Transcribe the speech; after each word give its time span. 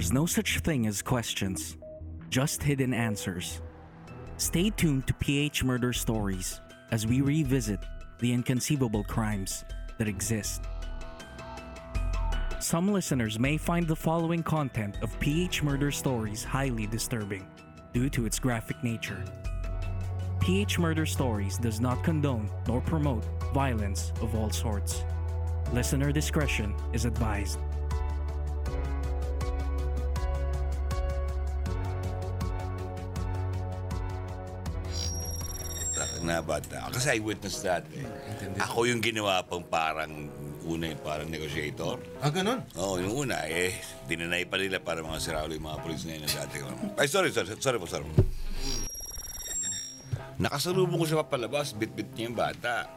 There's 0.00 0.14
no 0.14 0.24
such 0.24 0.60
thing 0.60 0.86
as 0.86 1.02
questions, 1.02 1.76
just 2.30 2.62
hidden 2.62 2.94
answers. 2.94 3.60
Stay 4.38 4.70
tuned 4.70 5.06
to 5.08 5.12
PH 5.12 5.62
Murder 5.62 5.92
Stories 5.92 6.62
as 6.90 7.06
we 7.06 7.20
revisit 7.20 7.80
the 8.18 8.32
inconceivable 8.32 9.04
crimes 9.04 9.62
that 9.98 10.08
exist. 10.08 10.62
Some 12.60 12.90
listeners 12.90 13.38
may 13.38 13.58
find 13.58 13.86
the 13.86 13.94
following 13.94 14.42
content 14.42 14.96
of 15.02 15.20
PH 15.20 15.62
Murder 15.62 15.90
Stories 15.90 16.44
highly 16.44 16.86
disturbing 16.86 17.46
due 17.92 18.08
to 18.08 18.24
its 18.24 18.38
graphic 18.38 18.82
nature. 18.82 19.22
PH 20.40 20.78
Murder 20.78 21.04
Stories 21.04 21.58
does 21.58 21.78
not 21.78 22.02
condone 22.02 22.48
nor 22.66 22.80
promote 22.80 23.26
violence 23.52 24.14
of 24.22 24.34
all 24.34 24.48
sorts. 24.48 25.04
Listener 25.74 26.10
discretion 26.10 26.74
is 26.94 27.04
advised. 27.04 27.58
Na 36.24 36.44
bata. 36.44 36.88
Kasi 36.92 37.16
I 37.16 37.20
witnessed 37.20 37.64
that. 37.64 37.84
Eh. 37.92 38.04
Ako 38.60 38.88
yung 38.88 39.00
ginawa 39.00 39.44
pang 39.44 39.64
parang 39.64 40.28
una 40.64 40.92
yung 40.92 41.02
parang 41.02 41.28
negotiator. 41.28 41.98
Ah, 42.20 42.28
ganun? 42.28 42.60
Oo, 42.76 43.00
yung 43.00 43.26
una, 43.26 43.48
eh, 43.48 43.74
dinanay 44.06 44.44
pa 44.44 44.60
nila 44.60 44.78
para 44.78 45.00
mga 45.00 45.18
siraulo 45.18 45.56
yung 45.56 45.66
mga 45.66 45.80
polis 45.80 46.04
na 46.04 46.12
yun 46.16 46.22
na 46.28 46.30
dati. 46.30 46.56
Ay, 47.00 47.08
sorry, 47.08 47.32
sorry, 47.32 47.56
sorry 47.56 47.78
po, 47.80 47.88
sorry 47.88 48.04
po. 48.04 48.22
Nakasalubong 50.40 51.00
ko 51.00 51.04
siya 51.04 51.20
papalabas, 51.24 51.76
bit-bit 51.76 52.16
niya 52.16 52.32
yung 52.32 52.38
bata. 52.38 52.88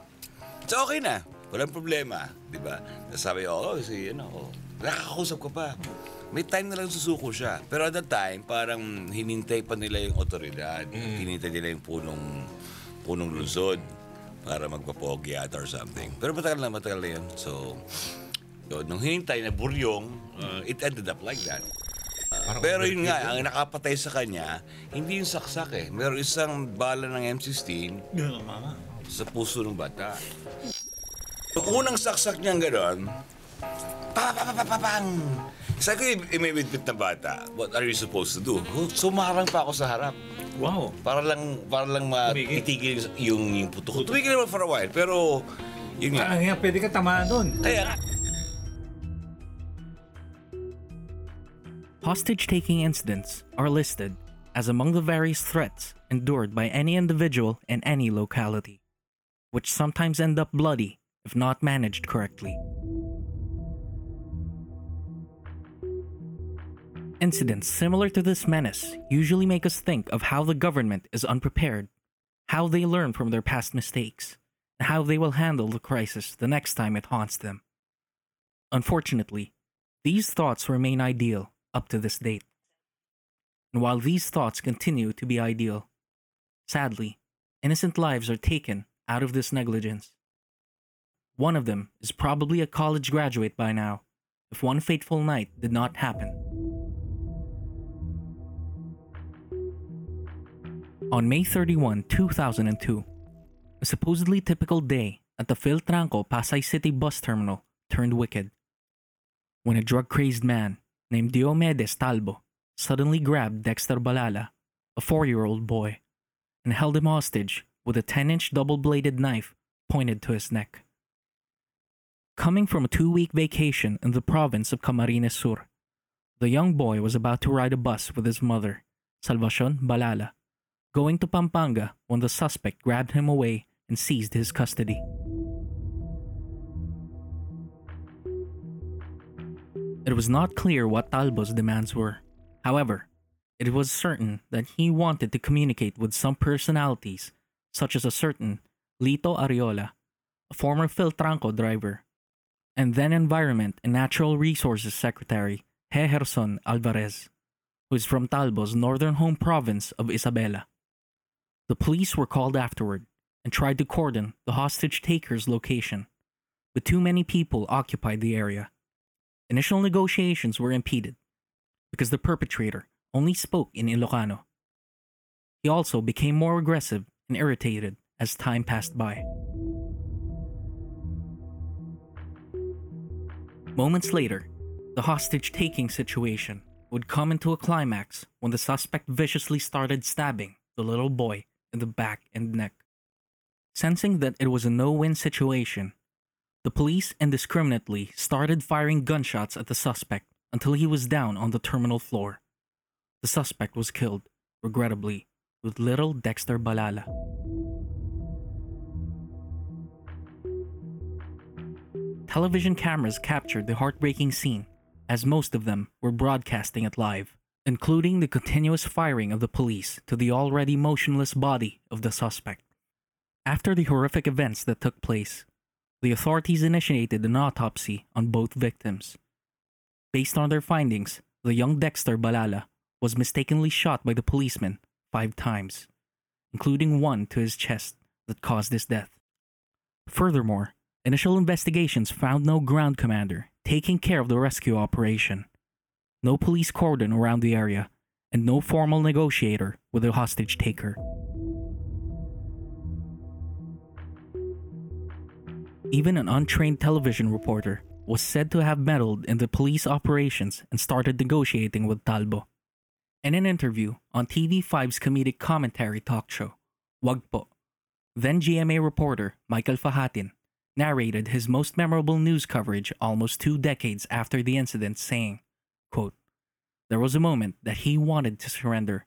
So, 0.68 0.88
okay 0.88 1.04
na. 1.04 1.24
Walang 1.52 1.76
problema. 1.76 2.32
Di 2.48 2.60
ba? 2.60 2.80
Sabi, 3.16 3.44
oo, 3.48 3.76
oh, 3.76 3.84
si, 3.84 4.12
ano, 4.12 4.32
oh. 4.32 4.50
nakakakusap 4.80 5.38
ko 5.44 5.50
pa. 5.52 5.76
May 6.34 6.48
time 6.48 6.72
na 6.72 6.80
lang 6.82 6.90
susuko 6.90 7.30
siya. 7.30 7.62
Pero 7.68 7.86
at 7.86 7.94
that 7.94 8.10
time, 8.10 8.42
parang 8.48 9.12
hinintay 9.12 9.62
pa 9.62 9.78
nila 9.78 10.02
yung 10.02 10.18
otoridad. 10.18 10.88
Hinintay 10.90 11.52
nila 11.54 11.76
yung 11.76 11.84
punong 11.84 12.24
punong 13.04 13.30
lungsod 13.36 13.78
para 14.44 14.68
magpapogi 14.68 15.36
ata 15.36 15.60
or 15.60 15.68
something. 15.68 16.12
Pero 16.20 16.36
matagal 16.36 16.60
na, 16.60 16.72
matagal 16.72 17.00
na 17.00 17.10
yun. 17.20 17.26
So, 17.40 17.80
yun, 18.68 18.84
nung 18.88 19.00
hinintay 19.00 19.44
na 19.44 19.52
buryong, 19.52 20.08
uh, 20.40 20.62
it 20.68 20.80
ended 20.84 21.08
up 21.08 21.20
like 21.24 21.40
that. 21.48 21.64
Uh, 22.34 22.60
pero 22.60 22.84
yun 22.84 23.08
nga, 23.08 23.32
ang 23.32 23.46
nakapatay 23.46 23.96
sa 23.96 24.10
kanya, 24.12 24.60
hindi 24.92 25.22
yung 25.22 25.30
saksak 25.30 25.72
eh. 25.76 25.88
Meron 25.94 26.20
isang 26.20 26.74
bala 26.76 27.08
ng 27.08 27.40
M16 27.40 27.62
sa 29.08 29.24
puso 29.30 29.62
ng 29.62 29.78
bata. 29.78 30.18
Yung 31.54 31.86
unang 31.86 31.96
saksak 31.96 32.42
niyang 32.42 32.60
gano'n, 32.60 33.00
papapapapapang! 34.18 35.22
Sabi 35.78 36.16
ko, 36.16 36.40
may 36.40 36.56
bitbit 36.56 36.88
na 36.88 36.96
bata. 36.96 37.34
What 37.60 37.76
are 37.76 37.84
you 37.86 37.94
supposed 37.94 38.40
to 38.40 38.42
do? 38.42 38.56
Sumarang 38.96 39.46
pa 39.52 39.68
ako 39.68 39.72
sa 39.76 39.86
harap. 39.92 40.16
Wow. 40.62 40.94
Para 41.02 41.22
lang 41.26 41.58
para 41.66 41.90
lang 41.90 42.10
matitigil 42.10 43.10
yung, 43.18 43.58
yung 43.58 43.70
putok. 43.74 44.06
Tumigil 44.06 44.38
naman 44.38 44.50
for 44.50 44.62
a 44.62 44.70
while, 44.70 44.90
pero 44.92 45.42
yun 45.98 46.18
nga. 46.18 46.34
Ah, 46.34 46.38
nga, 46.38 46.56
pwede 46.62 46.78
ka 46.82 46.90
tamaan 46.94 47.26
doon. 47.26 47.48
Kaya. 47.62 47.98
Hostage 52.04 52.52
taking 52.52 52.84
incidents 52.84 53.48
are 53.58 53.72
listed 53.72 54.12
as 54.54 54.68
among 54.68 54.92
the 54.92 55.02
various 55.02 55.42
threats 55.42 55.96
endured 56.12 56.54
by 56.54 56.68
any 56.68 57.00
individual 57.00 57.58
in 57.72 57.82
any 57.88 58.12
locality, 58.12 58.84
which 59.56 59.72
sometimes 59.72 60.20
end 60.20 60.38
up 60.38 60.52
bloody 60.52 61.00
if 61.26 61.36
not 61.36 61.64
managed 61.64 62.06
correctly. 62.06 62.60
Incidents 67.24 67.70
similar 67.70 68.10
to 68.10 68.22
this 68.22 68.50
menace 68.50 68.98
usually 69.10 69.46
make 69.46 69.66
us 69.66 69.80
think 69.80 70.12
of 70.12 70.24
how 70.24 70.44
the 70.44 70.54
government 70.54 71.08
is 71.14 71.24
unprepared, 71.24 71.88
how 72.50 72.68
they 72.68 72.86
learn 72.86 73.14
from 73.14 73.30
their 73.30 73.42
past 73.42 73.74
mistakes, 73.74 74.36
and 74.78 74.88
how 74.88 75.04
they 75.04 75.18
will 75.18 75.32
handle 75.32 75.70
the 75.70 75.80
crisis 75.80 76.36
the 76.36 76.50
next 76.50 76.74
time 76.74 76.98
it 76.98 77.06
haunts 77.06 77.38
them. 77.38 77.62
Unfortunately, 78.74 79.54
these 80.04 80.34
thoughts 80.34 80.68
remain 80.68 81.00
ideal 81.00 81.54
up 81.74 81.88
to 81.88 81.98
this 81.98 82.20
date. 82.20 82.44
And 83.72 83.82
while 83.82 84.00
these 84.00 84.30
thoughts 84.30 84.60
continue 84.60 85.14
to 85.14 85.26
be 85.26 85.40
ideal, 85.40 85.88
sadly, 86.68 87.20
innocent 87.62 87.98
lives 87.98 88.30
are 88.30 88.36
taken 88.36 88.84
out 89.08 89.24
of 89.24 89.32
this 89.32 89.54
negligence. 89.54 90.12
One 91.38 91.56
of 91.56 91.64
them 91.64 91.90
is 92.02 92.12
probably 92.12 92.60
a 92.60 92.68
college 92.68 93.12
graduate 93.12 93.56
by 93.56 93.72
now, 93.72 94.02
if 94.52 94.62
one 94.62 94.82
fateful 94.82 95.24
night 95.24 95.52
did 95.58 95.72
not 95.72 95.96
happen. 95.96 96.53
On 101.14 101.30
May 101.30 101.44
31, 101.44 102.06
2002, 102.10 103.06
a 103.80 103.86
supposedly 103.86 104.42
typical 104.42 104.82
day 104.82 105.22
at 105.38 105.48
the 105.48 105.54
Philtranco 105.54 106.28
Pasay 106.28 106.64
City 106.64 106.90
bus 106.90 107.22
terminal 107.22 107.64
turned 107.92 108.16
wicked. 108.16 108.50
When 109.62 109.78
a 109.78 109.84
drug 109.84 110.10
crazed 110.10 110.44
man 110.44 110.80
named 111.12 111.32
Diomedes 111.32 111.96
Talbo 111.96 112.42
suddenly 112.76 113.20
grabbed 113.20 113.62
Dexter 113.62 114.00
Balala, 114.00 114.50
a 114.98 115.02
four 115.02 115.28
year 115.28 115.46
old 115.46 115.68
boy, 115.68 116.00
and 116.66 116.74
held 116.74 116.98
him 116.98 117.06
hostage 117.06 117.64
with 117.86 117.96
a 117.96 118.02
10 118.02 118.32
inch 118.32 118.50
double 118.50 118.80
bladed 118.80 119.20
knife 119.20 119.54
pointed 119.90 120.20
to 120.24 120.32
his 120.32 120.52
neck. 120.52 120.84
Coming 122.36 122.66
from 122.66 122.86
a 122.86 122.88
two 122.88 123.12
week 123.12 123.34
vacation 123.34 124.00
in 124.02 124.14
the 124.14 124.24
province 124.24 124.74
of 124.74 124.82
Camarines 124.82 125.34
Sur, 125.34 125.68
the 126.40 126.50
young 126.50 126.74
boy 126.74 127.02
was 127.02 127.14
about 127.14 127.40
to 127.42 127.52
ride 127.52 127.74
a 127.74 127.78
bus 127.78 128.16
with 128.16 128.26
his 128.26 128.42
mother, 128.42 128.84
Salvacion 129.24 129.78
Balala, 129.80 130.32
going 130.94 131.18
to 131.18 131.28
Pampanga 131.28 131.96
when 132.08 132.20
the 132.20 132.30
suspect 132.30 132.84
grabbed 132.84 133.12
him 133.12 133.28
away 133.28 133.66
and 133.90 133.98
seized 133.98 134.34
his 134.34 134.52
custody. 134.52 135.02
It 140.06 140.14
was 140.14 140.30
not 140.30 140.56
clear 140.56 140.88
what 140.88 141.12
Talbo's 141.12 141.54
demands 141.54 141.96
were. 141.96 142.18
However, 142.64 143.08
it 143.60 143.74
was 143.74 143.92
certain 143.92 144.42
that 144.52 144.66
he 144.78 144.92
wanted 144.92 145.32
to 145.32 145.40
communicate 145.40 145.98
with 145.98 146.14
some 146.14 146.36
personalities, 146.36 147.32
such 147.74 147.96
as 147.96 148.06
a 148.06 148.12
certain 148.12 148.60
Lito 149.02 149.40
Ariola, 149.40 149.92
a 150.52 150.54
former 150.54 150.88
Philtranco 150.88 151.56
driver, 151.56 152.04
and 152.76 152.96
then 152.96 153.14
Environment 153.14 153.80
and 153.84 153.94
Natural 153.94 154.38
Resources 154.38 154.94
Secretary 154.94 155.64
Heherson 155.94 156.58
Alvarez, 156.66 157.30
who 157.90 157.96
is 157.96 158.06
from 158.06 158.28
Talbo's 158.28 158.76
northern 158.76 159.16
home 159.16 159.36
province 159.36 159.92
of 159.94 160.08
Isabela. 160.08 160.66
The 161.74 161.86
police 161.86 162.16
were 162.16 162.28
called 162.28 162.56
afterward 162.56 163.08
and 163.44 163.52
tried 163.52 163.80
to 163.80 163.84
cordon 163.84 164.36
the 164.46 164.52
hostage 164.52 165.02
taker's 165.02 165.48
location, 165.48 166.06
but 166.76 166.86
too 166.86 167.02
many 167.02 167.24
people 167.24 167.66
occupied 167.68 168.22
the 168.22 168.36
area. 168.36 168.70
Initial 169.50 169.82
negotiations 169.82 170.60
were 170.60 170.72
impeded 170.72 171.16
because 171.90 172.12
the 172.12 172.20
perpetrator 172.20 172.90
only 173.12 173.34
spoke 173.34 173.72
in 173.74 173.88
Ilocano. 173.88 174.42
He 175.64 175.70
also 175.70 176.00
became 176.00 176.36
more 176.36 176.60
aggressive 176.60 177.06
and 177.28 177.36
irritated 177.36 177.98
as 178.20 178.36
time 178.36 178.64
passed 178.64 178.96
by. 178.96 179.24
Moments 183.76 184.14
later, 184.14 184.48
the 184.96 185.02
hostage 185.02 185.52
taking 185.52 185.90
situation 185.90 186.62
would 186.92 187.08
come 187.08 187.32
into 187.32 187.52
a 187.52 187.58
climax 187.58 188.28
when 188.42 188.52
the 188.52 188.60
suspect 188.60 189.08
viciously 189.08 189.58
started 189.58 190.06
stabbing 190.06 190.58
the 190.78 190.84
little 190.84 191.10
boy 191.10 191.46
in 191.74 191.80
the 191.80 191.86
back 191.86 192.22
and 192.34 192.54
neck. 192.54 192.74
Sensing 193.76 194.20
that 194.20 194.36
it 194.40 194.48
was 194.48 194.64
a 194.64 194.70
no 194.70 194.92
win 194.92 195.16
situation, 195.16 195.94
the 196.64 196.72
police 196.72 197.14
indiscriminately 197.20 198.12
started 198.16 198.64
firing 198.64 199.04
gunshots 199.04 199.58
at 199.58 199.68
the 199.68 199.76
suspect 199.76 200.28
until 200.54 200.74
he 200.74 200.88
was 200.88 201.08
down 201.08 201.36
on 201.36 201.52
the 201.52 201.60
terminal 201.60 202.00
floor. 202.00 202.40
The 203.22 203.28
suspect 203.28 203.76
was 203.76 203.92
killed, 203.92 204.30
regrettably, 204.62 205.28
with 205.64 205.80
little 205.80 206.14
Dexter 206.14 206.60
Balala. 206.60 207.06
Television 212.28 212.76
cameras 212.76 213.20
captured 213.20 213.68
the 213.68 213.76
heartbreaking 213.76 214.32
scene, 214.32 214.66
as 215.10 215.26
most 215.26 215.54
of 215.54 215.66
them 215.66 215.90
were 216.02 216.12
broadcasting 216.12 216.84
it 216.84 216.98
live, 216.98 217.36
including 217.66 218.20
the 218.20 218.28
continuous 218.28 218.84
firing 218.84 219.32
of 219.32 219.40
the 219.40 219.48
police 219.48 220.00
to 220.08 220.16
the 220.16 220.32
already 220.32 220.76
motionless 220.76 221.34
body 221.34 221.80
of 221.90 222.02
the 222.02 222.12
suspect. 222.12 222.64
After 223.46 223.74
the 223.74 223.84
horrific 223.84 224.28
events 224.28 224.64
that 224.66 224.82
took 224.82 225.02
place, 225.02 225.46
the 226.02 226.12
authorities 226.12 226.64
initiated 226.64 227.24
an 227.24 227.36
autopsy 227.36 228.06
on 228.16 228.28
both 228.28 228.54
victims. 228.54 229.18
Based 230.12 230.38
on 230.38 230.50
their 230.50 230.62
findings, 230.62 231.22
the 231.44 231.54
young 231.54 231.80
Dexter 231.80 232.18
Balala 232.18 232.66
was 233.02 233.18
mistakenly 233.18 233.70
shot 233.70 234.04
by 234.04 234.14
the 234.14 234.24
policeman 234.24 234.80
five 235.12 235.36
times, 235.36 235.88
including 236.54 237.00
one 237.00 237.26
to 237.28 237.40
his 237.40 237.56
chest 237.56 237.96
that 238.28 238.42
caused 238.42 238.72
his 238.72 238.86
death. 238.86 239.10
Furthermore, 240.08 240.74
initial 241.06 241.38
investigations 241.38 242.12
found 242.12 242.46
no 242.46 242.60
ground 242.60 242.98
commander 242.98 243.50
taking 243.66 243.98
care 244.00 244.20
of 244.20 244.28
the 244.28 244.38
rescue 244.38 244.78
operation. 244.78 245.46
No 246.26 246.38
police 246.38 246.72
cordon 246.72 247.12
around 247.12 247.42
the 247.42 247.54
area, 247.54 247.90
and 248.32 248.46
no 248.46 248.62
formal 248.62 249.02
negotiator 249.02 249.78
with 249.92 250.04
the 250.04 250.14
hostage 250.14 250.58
taker. 250.58 250.96
Even 255.92 256.16
an 256.16 256.30
untrained 256.30 256.80
television 256.80 257.30
reporter 257.30 257.84
was 258.06 258.22
said 258.22 258.50
to 258.52 258.64
have 258.64 258.80
meddled 258.80 259.26
in 259.26 259.38
the 259.38 259.50
police 259.50 259.86
operations 259.86 260.64
and 260.72 260.80
started 260.80 261.20
negotiating 261.20 261.88
with 261.88 262.04
Talbo. 262.06 262.46
In 263.24 263.36
an 263.36 263.46
interview 263.46 263.96
on 264.14 264.26
TV5's 264.26 265.00
comedic 265.00 265.40
commentary 265.40 266.00
talk 266.00 266.32
show, 266.32 266.56
Wagpo, 267.04 267.48
then 268.16 268.40
GMA 268.40 268.82
reporter 268.82 269.36
Michael 269.50 269.76
Fajatin 269.76 270.32
narrated 270.76 271.28
his 271.28 271.50
most 271.50 271.78
memorable 271.78 272.18
news 272.18 272.46
coverage 272.46 272.94
almost 273.00 273.42
two 273.42 273.58
decades 273.58 274.08
after 274.10 274.42
the 274.42 274.58
incident, 274.58 274.98
saying, 274.98 275.40
quote, 275.94 276.16
There 276.90 277.00
was 277.00 277.16
a 277.16 277.28
moment 277.30 277.56
that 277.62 277.86
he 277.86 277.98
wanted 277.98 278.40
to 278.40 278.50
surrender, 278.50 279.06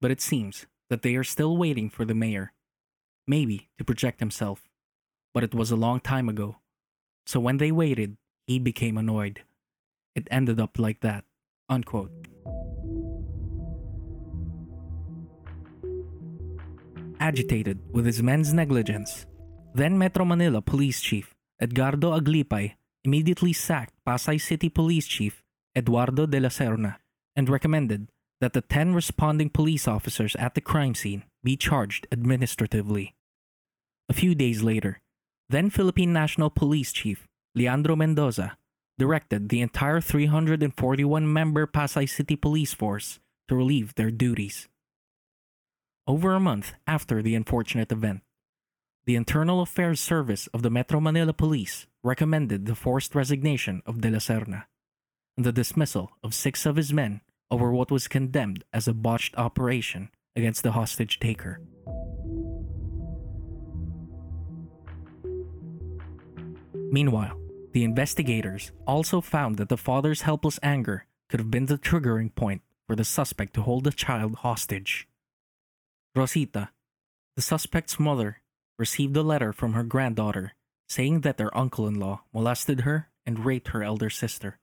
but 0.00 0.10
it 0.10 0.20
seems 0.20 0.66
that 0.88 1.02
they 1.02 1.16
are 1.16 1.24
still 1.24 1.56
waiting 1.56 1.90
for 1.90 2.04
the 2.06 2.14
mayor, 2.14 2.52
maybe 3.26 3.68
to 3.78 3.84
project 3.84 4.20
himself. 4.20 4.62
But 5.34 5.42
it 5.42 5.54
was 5.54 5.70
a 5.70 5.82
long 5.86 5.98
time 5.98 6.28
ago. 6.28 6.56
So 7.26 7.40
when 7.40 7.58
they 7.58 7.72
waited, 7.72 8.16
he 8.46 8.58
became 8.58 8.96
annoyed. 8.96 9.42
It 10.14 10.28
ended 10.30 10.60
up 10.60 10.78
like 10.78 11.00
that. 11.00 11.24
Unquote. 11.68 12.12
Agitated 17.18 17.80
with 17.90 18.06
his 18.06 18.22
men's 18.22 18.52
negligence, 18.52 19.26
then 19.74 19.98
Metro 19.98 20.24
Manila 20.24 20.60
Police 20.62 21.00
Chief 21.00 21.34
Edgardo 21.58 22.12
Aglipay 22.18 22.74
immediately 23.04 23.52
sacked 23.52 23.94
Pasay 24.06 24.40
City 24.40 24.68
Police 24.68 25.06
Chief 25.06 25.43
Eduardo 25.76 26.26
de 26.26 26.40
la 26.40 26.48
Serna 26.48 26.96
and 27.36 27.48
recommended 27.48 28.08
that 28.40 28.52
the 28.52 28.60
10 28.60 28.94
responding 28.94 29.50
police 29.50 29.88
officers 29.88 30.36
at 30.36 30.54
the 30.54 30.60
crime 30.60 30.94
scene 30.94 31.24
be 31.42 31.56
charged 31.56 32.06
administratively. 32.12 33.14
A 34.08 34.12
few 34.12 34.34
days 34.34 34.62
later, 34.62 35.00
then 35.48 35.70
Philippine 35.70 36.12
National 36.12 36.50
Police 36.50 36.92
Chief 36.92 37.26
Leandro 37.54 37.96
Mendoza 37.96 38.56
directed 38.98 39.48
the 39.48 39.60
entire 39.60 40.00
341 40.00 41.32
member 41.32 41.66
Pasay 41.66 42.08
City 42.08 42.36
Police 42.36 42.72
Force 42.72 43.18
to 43.48 43.56
relieve 43.56 43.94
their 43.94 44.10
duties. 44.10 44.68
Over 46.06 46.34
a 46.34 46.40
month 46.40 46.74
after 46.86 47.22
the 47.22 47.34
unfortunate 47.34 47.90
event, 47.90 48.20
the 49.06 49.16
Internal 49.16 49.60
Affairs 49.60 50.00
Service 50.00 50.46
of 50.48 50.62
the 50.62 50.70
Metro 50.70 51.00
Manila 51.00 51.32
Police 51.32 51.86
recommended 52.02 52.66
the 52.66 52.74
forced 52.74 53.14
resignation 53.14 53.82
of 53.86 54.00
De 54.00 54.10
La 54.10 54.18
Serna 54.18 54.64
the 55.36 55.52
dismissal 55.52 56.12
of 56.22 56.34
six 56.34 56.64
of 56.64 56.76
his 56.76 56.92
men 56.92 57.20
over 57.50 57.72
what 57.72 57.90
was 57.90 58.08
condemned 58.08 58.64
as 58.72 58.86
a 58.86 58.94
botched 58.94 59.36
operation 59.36 60.10
against 60.36 60.62
the 60.62 60.72
hostage 60.72 61.18
taker. 61.18 61.60
Meanwhile, 66.90 67.38
the 67.72 67.82
investigators 67.82 68.70
also 68.86 69.20
found 69.20 69.56
that 69.56 69.68
the 69.68 69.76
father's 69.76 70.22
helpless 70.22 70.60
anger 70.62 71.06
could 71.28 71.40
have 71.40 71.50
been 71.50 71.66
the 71.66 71.78
triggering 71.78 72.32
point 72.34 72.62
for 72.86 72.94
the 72.94 73.04
suspect 73.04 73.54
to 73.54 73.62
hold 73.62 73.84
the 73.84 73.90
child 73.90 74.36
hostage. 74.36 75.08
Rosita, 76.14 76.70
the 77.34 77.42
suspect's 77.42 77.98
mother, 77.98 78.42
received 78.78 79.16
a 79.16 79.22
letter 79.22 79.52
from 79.52 79.72
her 79.72 79.82
granddaughter 79.82 80.54
saying 80.88 81.22
that 81.22 81.38
their 81.38 81.56
uncle 81.56 81.88
in 81.88 81.98
law 81.98 82.22
molested 82.32 82.82
her 82.82 83.08
and 83.26 83.44
raped 83.44 83.68
her 83.68 83.82
elder 83.82 84.10
sister. 84.10 84.58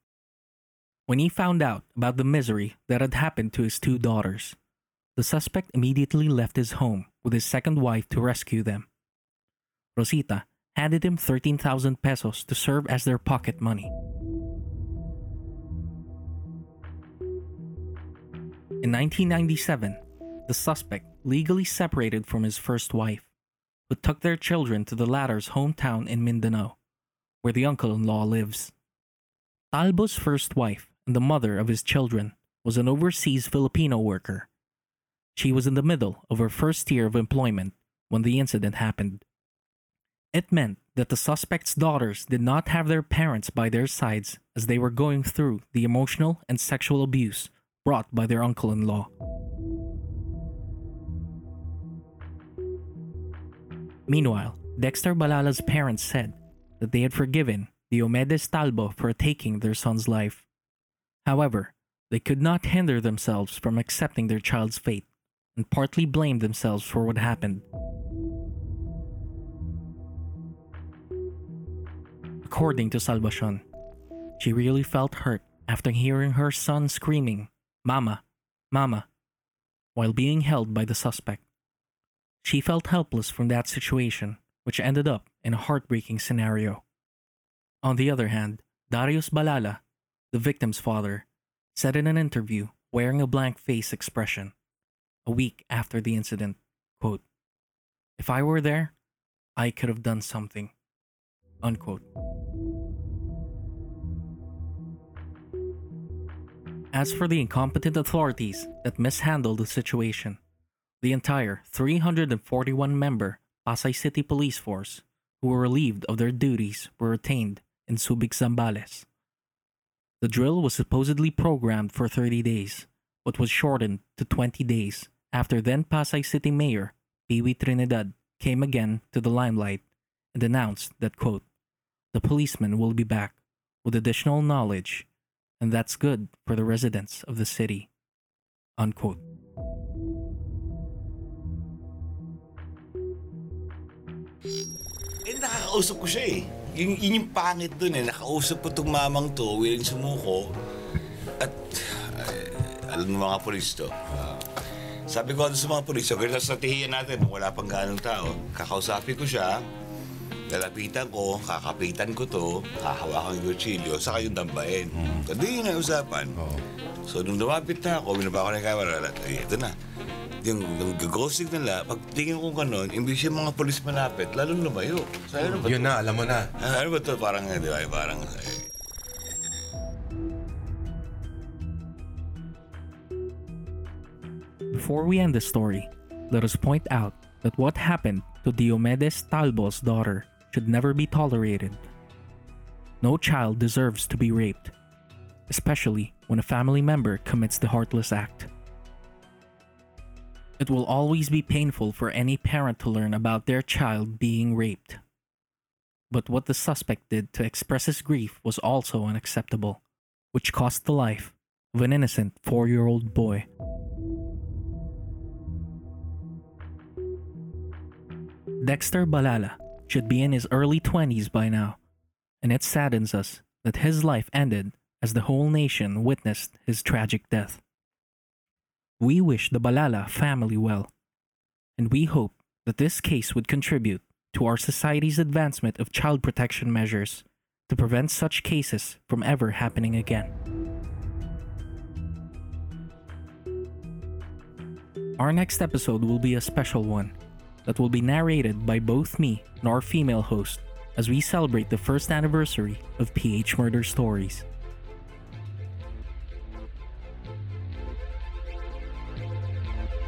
When 1.12 1.20
he 1.20 1.28
found 1.28 1.62
out 1.62 1.84
about 1.98 2.16
the 2.16 2.24
misery 2.24 2.78
that 2.88 3.02
had 3.02 3.16
happened 3.16 3.52
to 3.54 3.64
his 3.64 3.82
two 3.82 3.98
daughters, 3.98 4.56
the 5.18 5.24
suspect 5.24 5.72
immediately 5.74 6.30
left 6.30 6.56
his 6.56 6.80
home 6.80 7.06
with 7.22 7.34
his 7.34 7.44
second 7.44 7.82
wife 7.82 8.08
to 8.12 8.22
rescue 8.22 8.64
them. 8.64 8.88
Rosita 9.98 10.46
handed 10.78 11.04
him 11.04 11.18
13,000 11.18 12.02
pesos 12.02 12.46
to 12.46 12.56
serve 12.56 12.88
as 12.88 13.04
their 13.04 13.18
pocket 13.18 13.60
money. 13.60 13.92
In 18.80 18.94
1997, 18.94 19.98
the 20.48 20.54
suspect 20.54 21.08
legally 21.26 21.66
separated 21.66 22.26
from 22.26 22.44
his 22.44 22.58
first 22.58 22.94
wife, 22.94 23.26
but 23.90 24.02
took 24.02 24.22
their 24.22 24.38
children 24.38 24.86
to 24.86 24.96
the 24.96 25.06
latter's 25.06 25.50
hometown 25.50 26.08
in 26.08 26.24
Mindanao, 26.24 26.78
where 27.42 27.52
the 27.52 27.66
uncle 27.66 27.94
in 27.94 28.04
law 28.04 28.24
lives. 28.24 28.72
Talbo's 29.74 30.16
first 30.16 30.56
wife 30.56 30.88
and 31.06 31.16
the 31.16 31.20
mother 31.22 31.58
of 31.58 31.68
his 31.68 31.84
children 31.84 32.34
was 32.64 32.78
an 32.78 32.88
overseas 32.88 33.48
Filipino 33.48 33.98
worker. 33.98 34.50
She 35.36 35.52
was 35.52 35.66
in 35.66 35.74
the 35.74 35.82
middle 35.82 36.24
of 36.30 36.38
her 36.38 36.50
first 36.50 36.92
year 36.92 37.06
of 37.06 37.16
employment 37.16 37.74
when 38.10 38.22
the 38.22 38.40
incident 38.40 38.76
happened. 38.76 39.24
It 40.34 40.52
meant 40.52 40.78
that 40.96 41.10
the 41.10 41.18
suspect's 41.18 41.76
daughters 41.76 42.26
did 42.26 42.42
not 42.42 42.70
have 42.70 42.88
their 42.88 43.04
parents 43.04 43.50
by 43.50 43.70
their 43.70 43.88
sides 43.88 44.40
as 44.56 44.68
they 44.68 44.78
were 44.78 44.90
going 44.90 45.24
through 45.24 45.62
the 45.74 45.84
emotional 45.84 46.42
and 46.48 46.60
sexual 46.60 47.04
abuse 47.04 47.50
brought 47.84 48.14
by 48.14 48.28
their 48.28 48.44
uncle 48.44 48.72
in 48.72 48.86
law. 48.86 49.10
Meanwhile, 54.08 54.58
Dexter 54.80 55.16
Balala's 55.16 55.62
parents 55.62 56.04
said 56.04 56.34
that 56.80 56.92
they 56.92 57.02
had 57.02 57.14
forgiven 57.14 57.68
Diomedes 57.92 58.48
Talbo 58.50 58.94
for 58.94 59.12
taking 59.14 59.60
their 59.60 59.74
son's 59.74 60.08
life. 60.08 60.44
However, 61.32 61.74
they 62.10 62.20
could 62.20 62.42
not 62.42 62.66
hinder 62.66 63.00
themselves 63.00 63.58
from 63.58 63.78
accepting 63.78 64.28
their 64.28 64.42
child's 64.42 64.78
fate 64.78 65.06
and 65.56 65.70
partly 65.70 66.04
blamed 66.04 66.42
themselves 66.42 66.84
for 66.84 67.06
what 67.06 67.18
happened. 67.18 67.62
According 72.44 72.90
to 72.90 72.98
Salvacion, 72.98 73.62
she 74.42 74.52
really 74.52 74.84
felt 74.84 75.24
hurt 75.24 75.42
after 75.70 75.92
hearing 75.92 76.32
her 76.32 76.52
son 76.52 76.90
screaming, 76.90 77.48
Mama, 77.86 78.24
Mama, 78.70 79.08
while 79.94 80.12
being 80.12 80.42
held 80.42 80.74
by 80.74 80.84
the 80.84 80.94
suspect. 80.94 81.44
She 82.44 82.60
felt 82.60 82.88
helpless 82.88 83.30
from 83.30 83.48
that 83.48 83.70
situation, 83.70 84.38
which 84.66 84.82
ended 84.82 85.08
up 85.08 85.30
in 85.46 85.54
a 85.54 85.64
heartbreaking 85.66 86.20
scenario. 86.20 86.84
On 87.82 87.96
the 87.96 88.12
other 88.12 88.28
hand, 88.28 88.62
Darius 88.90 89.30
Balala, 89.30 89.80
the 90.34 90.40
victim's 90.40 90.80
father, 90.80 91.26
said 91.76 91.96
in 91.96 92.08
an 92.08 92.18
interview, 92.18 92.68
wearing 92.92 93.22
a 93.22 93.28
blank 93.28 93.58
face 93.58 93.94
expression, 93.94 94.54
a 95.26 95.32
week 95.32 95.66
after 95.70 96.02
the 96.02 96.16
incident, 96.16 96.58
quote, 97.00 97.22
If 98.20 98.30
I 98.30 98.44
were 98.44 98.62
there, 98.62 98.94
I 99.56 99.72
could 99.72 99.90
have 99.90 100.04
done 100.04 100.22
something. 100.22 100.72
Unquote. 101.62 102.02
As 106.94 107.14
for 107.14 107.28
the 107.28 107.40
incompetent 107.40 107.96
authorities 107.96 108.68
that 108.84 109.00
mishandled 109.00 109.60
the 109.60 109.66
situation, 109.66 110.38
the 111.02 111.14
entire 111.14 111.64
341 111.72 113.00
member 113.00 113.40
Pasay 113.66 113.96
City 113.96 114.22
Police 114.22 114.58
Force, 114.58 115.02
who 115.42 115.48
were 115.48 115.60
relieved 115.60 116.06
of 116.06 116.18
their 116.18 116.32
duties, 116.32 116.90
were 117.00 117.10
retained 117.10 117.62
in 117.88 117.96
Subic 117.96 118.34
Zambales. 118.34 119.06
The 120.22 120.28
drill 120.30 120.62
was 120.62 120.76
supposedly 120.76 121.32
programmed 121.32 121.92
for 121.92 122.08
30 122.08 122.44
days, 122.44 122.86
but 123.26 123.40
was 123.40 123.50
shortened 123.50 124.00
to 124.18 124.26
20 124.26 124.64
days 124.64 125.10
after 125.34 125.62
then 125.62 125.84
Pasay 125.84 126.24
City 126.24 126.52
Mayor 126.52 126.94
Peewee 127.28 127.58
Trinidad 127.58 128.14
came 128.40 128.62
again 128.62 129.02
to 129.14 129.22
the 129.22 129.32
limelight 129.32 129.82
and 130.36 130.44
announced 130.44 130.94
that, 131.00 131.18
quote, 131.18 131.42
the 132.14 132.22
policemen 132.22 132.78
will 132.78 132.94
be 132.94 133.04
back 133.04 133.34
with 133.84 133.96
additional 133.96 134.44
knowledge, 134.44 135.08
and 135.60 135.72
that's 135.72 135.96
good 135.96 136.28
for 136.46 136.56
the 136.56 136.64
residents 136.64 137.24
of 137.24 137.38
the 137.38 137.46
city, 137.46 137.90
unquote. 138.78 139.18
Eh, 145.26 145.38
nakakausap 145.38 145.98
ko 145.98 146.06
siya 146.06 146.26
eh. 146.30 146.61
Yun, 146.72 146.96
yun 146.96 147.18
yung 147.20 147.30
pangit 147.36 147.76
dun 147.76 147.96
eh. 148.00 148.04
Nakausap 148.08 148.64
ko 148.64 148.70
tong 148.72 148.92
mamang 148.92 149.36
to, 149.36 149.60
willing 149.60 149.84
sumuko. 149.84 150.48
At, 151.38 151.52
ay, 152.16 152.48
alam 152.96 153.12
mo 153.12 153.28
mga 153.28 153.40
polis 153.44 153.76
to. 153.76 153.92
ah, 153.92 154.40
sabi 155.12 155.36
ko 155.36 155.52
sa 155.52 155.68
mga 155.68 155.84
polis, 155.84 156.08
okay 156.08 156.32
na 156.32 156.40
strategiya 156.40 156.88
natin, 156.88 157.28
wala 157.28 157.52
pang 157.52 157.68
ganong 157.68 158.00
tao. 158.00 158.32
Kakausapin 158.56 159.20
ko 159.20 159.28
siya, 159.28 159.60
lalapitan 160.48 161.12
ko, 161.12 161.36
kakapitan 161.44 162.16
ko 162.16 162.24
to, 162.24 162.46
hahawakan 162.80 163.36
yung 163.44 163.46
kutsilyo, 163.52 164.00
saka 164.00 164.24
yung 164.24 164.36
dambain. 164.36 164.88
Hmm. 164.88 165.20
So, 165.28 165.36
di 165.36 165.60
yun 165.60 165.68
ang 165.68 165.84
usapan. 165.84 166.28
So, 167.04 167.20
nung 167.20 167.36
lumapit 167.36 167.84
na 167.84 168.00
ako, 168.00 168.16
binaba 168.16 168.48
ko 168.48 168.50
na 168.52 168.60
yung 168.64 168.68
camera, 168.72 169.12
ito 169.28 169.56
na 169.60 169.72
yung, 170.42 170.66
yung 170.82 170.94
gagosig 170.98 171.54
nila, 171.54 171.86
pag 171.86 172.02
tingin 172.18 172.42
ko 172.42 172.50
ganun, 172.50 172.90
hindi 172.90 173.14
siya 173.14 173.30
mga 173.30 173.54
polis 173.54 173.78
malapit, 173.86 174.34
lalo 174.34 174.58
lumayo. 174.58 174.98
So, 175.30 175.38
ano 175.38 175.62
ba 175.62 175.70
Yun 175.70 175.82
to? 175.82 175.86
na, 175.86 175.94
alam 176.02 176.14
mo 176.18 176.26
na. 176.26 176.50
Ah, 176.58 176.82
ano 176.82 176.98
ba 176.98 177.00
to? 177.02 177.14
Parang, 177.18 177.46
eh, 177.46 177.62
di 177.62 177.70
ba, 177.70 177.78
parang... 177.86 178.20
Eh. 178.26 178.72
Before 184.74 185.06
we 185.06 185.22
end 185.22 185.38
the 185.38 185.42
story, 185.42 185.86
let 186.34 186.44
us 186.44 186.58
point 186.58 186.88
out 186.90 187.14
that 187.46 187.58
what 187.58 187.78
happened 187.78 188.26
to 188.44 188.52
Diomedes 188.52 189.30
Talbo's 189.30 189.80
daughter 189.80 190.26
should 190.50 190.68
never 190.68 190.94
be 190.94 191.06
tolerated. 191.06 191.78
No 193.02 193.18
child 193.18 193.60
deserves 193.60 194.08
to 194.08 194.18
be 194.18 194.32
raped, 194.32 194.72
especially 195.50 196.14
when 196.28 196.40
a 196.40 196.46
family 196.46 196.82
member 196.82 197.18
commits 197.20 197.58
the 197.58 197.68
heartless 197.68 198.12
act. 198.12 198.48
It 200.62 200.70
will 200.70 200.86
always 200.86 201.28
be 201.30 201.42
painful 201.42 201.92
for 201.92 202.12
any 202.12 202.38
parent 202.38 202.78
to 202.80 202.90
learn 202.92 203.16
about 203.16 203.48
their 203.48 203.64
child 203.64 204.20
being 204.20 204.56
raped. 204.56 205.00
But 206.12 206.30
what 206.30 206.46
the 206.46 206.54
suspect 206.54 207.10
did 207.10 207.34
to 207.34 207.44
express 207.44 207.88
his 207.88 208.04
grief 208.04 208.40
was 208.44 208.60
also 208.60 209.06
unacceptable, 209.06 209.82
which 210.34 210.54
cost 210.54 210.86
the 210.86 210.94
life 210.94 211.34
of 211.74 211.82
an 211.82 211.92
innocent 211.92 212.34
four 212.44 212.68
year 212.68 212.86
old 212.86 213.12
boy. 213.12 213.48
Dexter 218.64 219.08
Balala 219.08 219.58
should 219.88 220.08
be 220.08 220.22
in 220.22 220.32
his 220.32 220.46
early 220.52 220.80
20s 220.80 221.32
by 221.32 221.50
now, 221.50 221.78
and 222.44 222.54
it 222.54 222.62
saddens 222.62 223.16
us 223.16 223.42
that 223.64 223.78
his 223.78 224.04
life 224.04 224.30
ended 224.32 224.74
as 225.02 225.16
the 225.16 225.22
whole 225.22 225.50
nation 225.50 226.04
witnessed 226.04 226.60
his 226.68 226.84
tragic 226.84 227.28
death. 227.30 227.61
We 229.02 229.20
wish 229.20 229.50
the 229.50 229.60
Balala 229.60 230.08
family 230.08 230.58
well, 230.58 230.88
and 231.76 231.92
we 231.92 232.06
hope 232.06 232.34
that 232.68 232.78
this 232.78 233.02
case 233.02 233.34
would 233.34 233.48
contribute 233.48 234.04
to 234.36 234.46
our 234.46 234.58
society's 234.58 235.18
advancement 235.18 235.80
of 235.80 235.92
child 235.92 236.22
protection 236.22 236.72
measures 236.72 237.24
to 237.70 237.76
prevent 237.76 238.12
such 238.12 238.44
cases 238.44 238.98
from 239.10 239.24
ever 239.24 239.50
happening 239.50 239.96
again. 239.96 240.32
Our 245.18 245.34
next 245.34 245.64
episode 245.64 246.06
will 246.06 246.20
be 246.20 246.36
a 246.36 246.42
special 246.42 246.84
one 246.84 247.12
that 247.66 247.80
will 247.80 247.90
be 247.90 248.02
narrated 248.02 248.68
by 248.68 248.78
both 248.78 249.18
me 249.18 249.44
and 249.62 249.68
our 249.68 249.82
female 249.82 250.22
host 250.22 250.60
as 250.96 251.10
we 251.10 251.22
celebrate 251.22 251.72
the 251.72 251.78
first 251.78 252.12
anniversary 252.12 252.78
of 253.00 253.12
PH 253.16 253.58
Murder 253.58 253.82
Stories. 253.82 254.46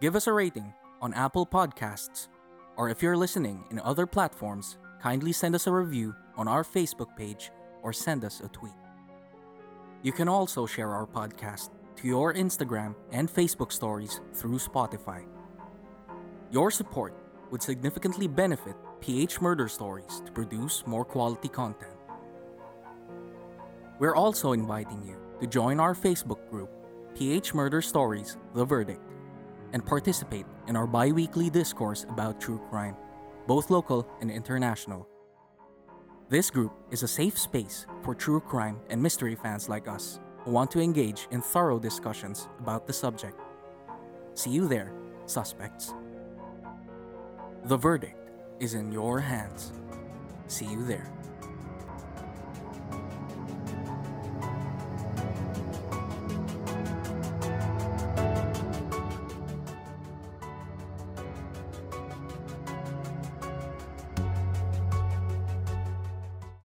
Give 0.00 0.14
us 0.14 0.28
a 0.28 0.32
rating 0.32 0.72
on 1.02 1.12
Apple 1.14 1.44
Podcasts, 1.44 2.28
or 2.76 2.88
if 2.88 3.02
you're 3.02 3.16
listening 3.16 3.64
in 3.72 3.80
other 3.80 4.06
platforms, 4.06 4.78
kindly 5.02 5.32
send 5.32 5.56
us 5.56 5.66
a 5.66 5.72
review 5.72 6.14
on 6.36 6.46
our 6.46 6.62
Facebook 6.62 7.16
page 7.16 7.50
or 7.82 7.92
send 7.92 8.24
us 8.24 8.40
a 8.40 8.48
tweet. 8.48 8.78
You 10.04 10.12
can 10.12 10.28
also 10.28 10.66
share 10.66 10.90
our 10.90 11.04
podcast 11.04 11.70
to 11.96 12.06
your 12.06 12.32
Instagram 12.32 12.94
and 13.10 13.28
Facebook 13.28 13.72
stories 13.72 14.20
through 14.34 14.58
Spotify. 14.58 15.24
Your 16.52 16.70
support 16.70 17.14
would 17.50 17.60
significantly 17.60 18.28
benefit 18.28 18.76
PH 19.00 19.40
Murder 19.40 19.66
Stories 19.66 20.22
to 20.24 20.30
produce 20.30 20.86
more 20.86 21.04
quality 21.04 21.48
content. 21.48 21.96
We're 23.98 24.14
also 24.14 24.52
inviting 24.52 25.02
you 25.02 25.16
to 25.40 25.48
join 25.48 25.80
our 25.80 25.96
Facebook 25.96 26.48
group, 26.50 26.70
PH 27.16 27.52
Murder 27.52 27.82
Stories 27.82 28.36
The 28.54 28.64
Verdict, 28.64 29.02
and 29.72 29.84
participate 29.84 30.46
in 30.66 30.76
our 30.76 30.86
bi 30.86 31.10
weekly 31.10 31.50
discourse 31.50 32.04
about 32.08 32.40
true 32.40 32.60
crime, 32.70 32.96
both 33.46 33.70
local 33.70 34.08
and 34.20 34.30
international. 34.30 35.08
This 36.28 36.50
group 36.50 36.72
is 36.90 37.02
a 37.02 37.08
safe 37.08 37.38
space 37.38 37.86
for 38.02 38.14
true 38.14 38.40
crime 38.40 38.78
and 38.90 39.02
mystery 39.02 39.34
fans 39.34 39.68
like 39.68 39.88
us 39.88 40.20
who 40.40 40.50
want 40.50 40.70
to 40.72 40.80
engage 40.80 41.26
in 41.30 41.40
thorough 41.40 41.78
discussions 41.78 42.48
about 42.60 42.86
the 42.86 42.92
subject. 42.92 43.40
See 44.34 44.50
you 44.50 44.68
there, 44.68 44.92
suspects. 45.26 45.94
The 47.64 47.76
verdict 47.76 48.30
is 48.60 48.74
in 48.74 48.92
your 48.92 49.20
hands. 49.20 49.72
See 50.46 50.66
you 50.66 50.84
there. 50.84 51.10